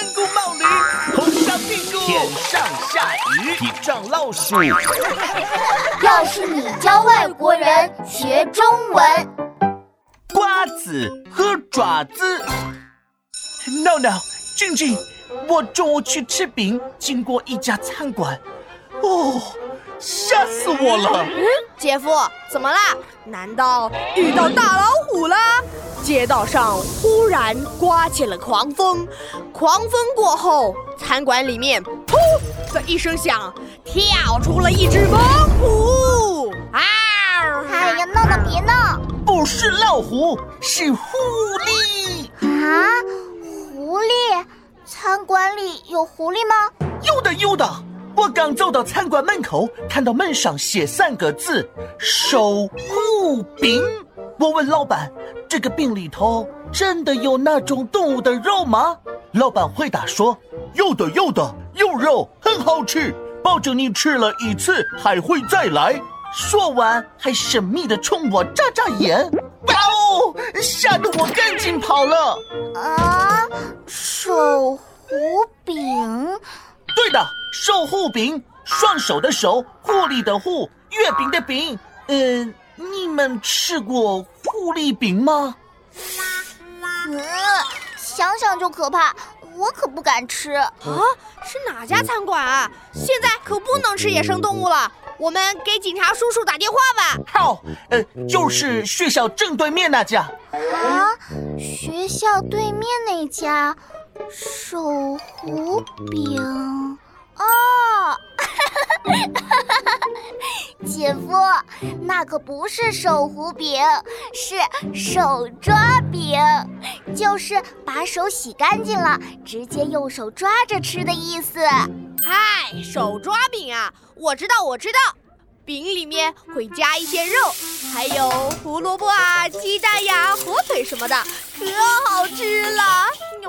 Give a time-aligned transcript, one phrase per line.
[0.00, 0.64] 三顾冒驴，
[1.14, 2.58] 红烧屁股，天上
[2.90, 4.54] 下雨，地上老鼠。
[6.00, 9.04] 要是你教外国人学中文，
[10.32, 12.42] 瓜子和爪子。
[13.84, 14.18] 闹闹，
[14.56, 14.96] 静静，
[15.46, 18.40] 我中午去吃饼，经过一家餐馆，
[19.02, 19.38] 哦，
[19.98, 21.26] 吓死我了！
[21.26, 21.44] 嗯，
[21.76, 22.08] 姐夫，
[22.50, 22.78] 怎么啦？
[23.26, 25.36] 难道遇到大老虎了？
[26.10, 29.06] 街道上忽然刮起了狂风，
[29.52, 32.16] 狂风过后，餐馆里面噗
[32.74, 35.20] 的一声响，跳出了一只猛
[35.60, 36.50] 虎！
[36.72, 36.82] 啊！
[37.70, 39.00] 哎呀，闹闹别闹！
[39.24, 40.98] 不是老虎，是狐
[41.64, 42.90] 狸啊！
[43.72, 44.44] 狐狸？
[44.84, 46.90] 餐馆里有狐狸吗？
[47.04, 47.64] 有的，有的。
[48.16, 53.80] 我刚走到餐馆门口，看到门上写三个字“守护饼”。
[54.40, 55.12] 我问老板
[55.46, 58.96] ：“这个饼里头真的有那种动物的肉吗？”
[59.32, 60.36] 老板回答说
[60.72, 66.00] ：“有的，有的，有肉，很好吃，保证你吃了一次还会再来。”
[66.32, 69.30] 说完，还神秘的冲我眨眨眼。
[69.66, 70.34] 哇哦！
[70.62, 72.38] 吓得我赶紧跑了。
[72.74, 73.46] 啊，
[73.86, 74.80] 守护
[75.64, 75.76] 饼？
[76.96, 81.78] 对的，守护饼，双手的手，狐狸的狐，月饼的饼。
[82.06, 85.54] 嗯，你们吃过狐狸饼吗？
[87.08, 87.20] 嗯，
[87.98, 89.14] 想想就可怕，
[89.56, 90.52] 我可不敢吃。
[90.52, 90.70] 啊，
[91.44, 92.70] 是哪家餐馆啊？
[92.94, 94.90] 现在可不能吃野生动物了。
[95.18, 97.18] 我们给警察叔叔打电话吧。
[97.30, 100.22] 好，呃，就是学校正对面那家。
[100.52, 101.12] 啊，
[101.58, 103.76] 学校对面那家，
[104.30, 104.80] 手
[105.36, 106.98] 糊饼。
[107.36, 108.16] 哦，
[110.86, 111.32] 姐夫，
[112.02, 113.82] 那可不是手糊饼，
[114.34, 114.56] 是
[114.94, 116.38] 手抓饼，
[117.14, 121.60] 就是把手洗干净了，直接用手抓着吃的意思。
[122.22, 123.92] 嗨，手抓饼啊！
[124.14, 124.98] 我知道，我知道，
[125.64, 127.32] 饼里面会加一些肉，
[127.94, 128.28] 还有
[128.62, 131.16] 胡萝卜啊、鸡蛋呀、火腿什么的，
[131.58, 131.64] 可
[132.10, 132.82] 好吃了。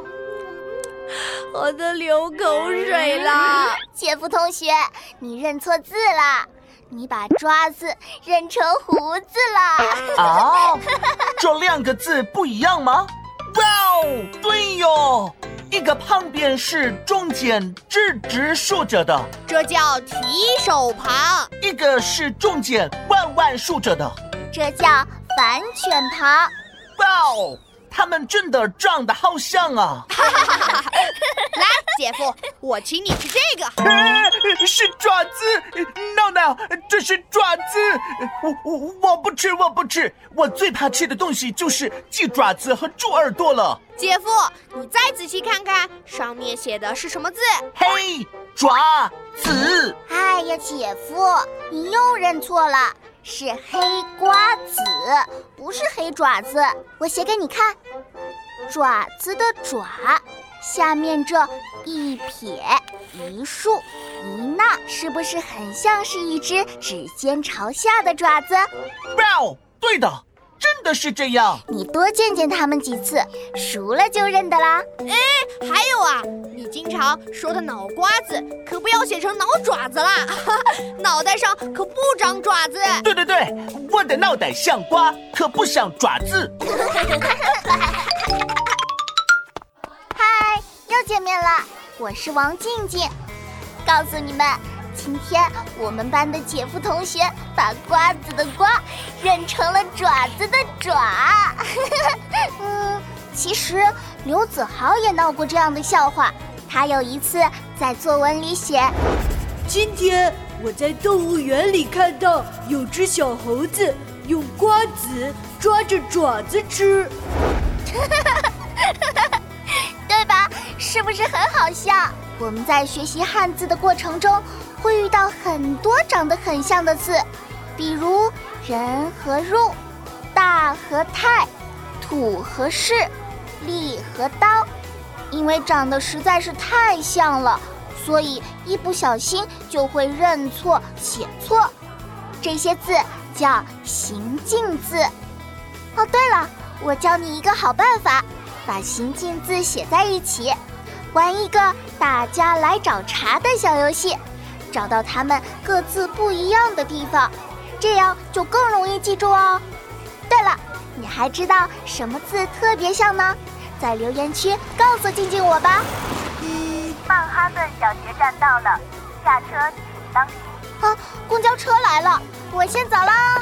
[1.53, 4.71] 我都流口水了，姐夫同学，
[5.19, 6.47] 你认错字了，
[6.93, 7.85] 你把抓字
[8.25, 10.21] 认成胡子了。
[10.23, 10.77] 啊，
[11.39, 13.07] 这两个字不一样吗？
[13.55, 15.33] 哇哦，对哟，
[15.71, 20.15] 一个旁边是中间直直竖着的，这叫提
[20.59, 24.09] 手旁；一个是中间弯弯竖着的，
[24.53, 24.87] 这叫
[25.37, 26.27] 反犬旁。
[26.97, 27.57] 哇哦！
[27.93, 30.05] 他们真的长得好像啊！
[30.17, 31.65] 来，
[31.97, 33.69] 姐夫，我请你吃这个。
[34.65, 35.29] 是爪子，
[36.15, 36.55] 闹闹，
[36.87, 37.61] 这是爪子。
[38.43, 40.13] 我我我不吃，我不吃。
[40.35, 43.79] 我最怕吃的东西就是鸡爪子和猪耳朵了。
[43.97, 44.29] 姐夫，
[44.75, 47.39] 你再仔细看看，上面写的是什么字？
[47.73, 49.95] 黑爪子。
[50.09, 51.15] 哎呀，姐夫，
[51.71, 52.93] 你又认错了。
[53.23, 53.79] 是黑
[54.17, 54.81] 瓜子，
[55.55, 56.59] 不是黑爪子。
[56.97, 57.75] 我写给你看，
[58.71, 59.85] 爪子的爪，
[60.61, 61.35] 下面这
[61.83, 62.63] 一撇
[63.13, 63.77] 一竖
[64.23, 68.55] 一捺，是不是很像是一只指尖朝下的爪子？
[68.55, 70.09] 哇，对的。
[70.59, 73.19] 真的是这样，你多见见它们几次，
[73.55, 74.79] 熟了就认得啦。
[74.99, 75.15] 哎，
[75.67, 76.21] 还有啊，
[76.55, 80.27] 你经常说的脑瓜子，可不要写成脑爪子啦，
[81.01, 82.79] 脑袋上可不长爪子。
[83.03, 83.51] 对对对，
[83.91, 86.47] 我的脑袋像瓜，可不像爪子。
[91.05, 91.47] 见面了，
[91.97, 93.09] 我是王静静，
[93.85, 94.45] 告诉你们。
[94.93, 95.41] 今天
[95.79, 97.19] 我们班的姐夫同学
[97.55, 98.79] 把瓜子的瓜
[99.23, 101.55] 认成了爪子的爪。
[102.61, 103.01] 嗯，
[103.33, 103.83] 其实
[104.25, 106.31] 刘子豪也闹过这样的笑话。
[106.69, 107.41] 他有一次
[107.79, 108.81] 在作文里写
[109.67, 110.31] ：“今天
[110.61, 113.95] 我在动物园里看到有只小猴子
[114.27, 117.09] 用瓜子抓着爪子吃。
[120.93, 121.93] ”是不是很好笑？
[122.37, 124.43] 我们在学习汉字的过程中。
[124.81, 127.15] 会遇到很多长得很像的字，
[127.77, 128.29] 比如
[128.67, 129.71] 人和入、
[130.33, 131.47] 大和太、
[132.01, 132.93] 土和士、
[133.65, 134.67] 利和刀。
[135.29, 137.57] 因为长得实在是太像了，
[138.03, 141.71] 所以一不小心就会认错写错。
[142.41, 142.93] 这些字
[143.33, 144.97] 叫形近字。
[145.95, 146.49] 哦，对了，
[146.81, 148.21] 我教你一个好办法，
[148.65, 150.51] 把形近字写在一起，
[151.13, 151.59] 玩一个
[151.99, 154.17] 大家来找茬的小游戏。
[154.71, 157.29] 找到它们各自不一样的地方，
[157.79, 159.59] 这样就更容易记住哦。
[160.29, 160.57] 对了，
[160.95, 163.35] 你还知道什么字特别像呢？
[163.81, 165.81] 在留言区告诉静静我吧。
[167.07, 168.79] 曼哈顿小学站到了，
[169.25, 170.37] 下车请当心。
[170.79, 170.95] 啊，
[171.27, 172.21] 公交车来了，
[172.53, 173.41] 我先走啦。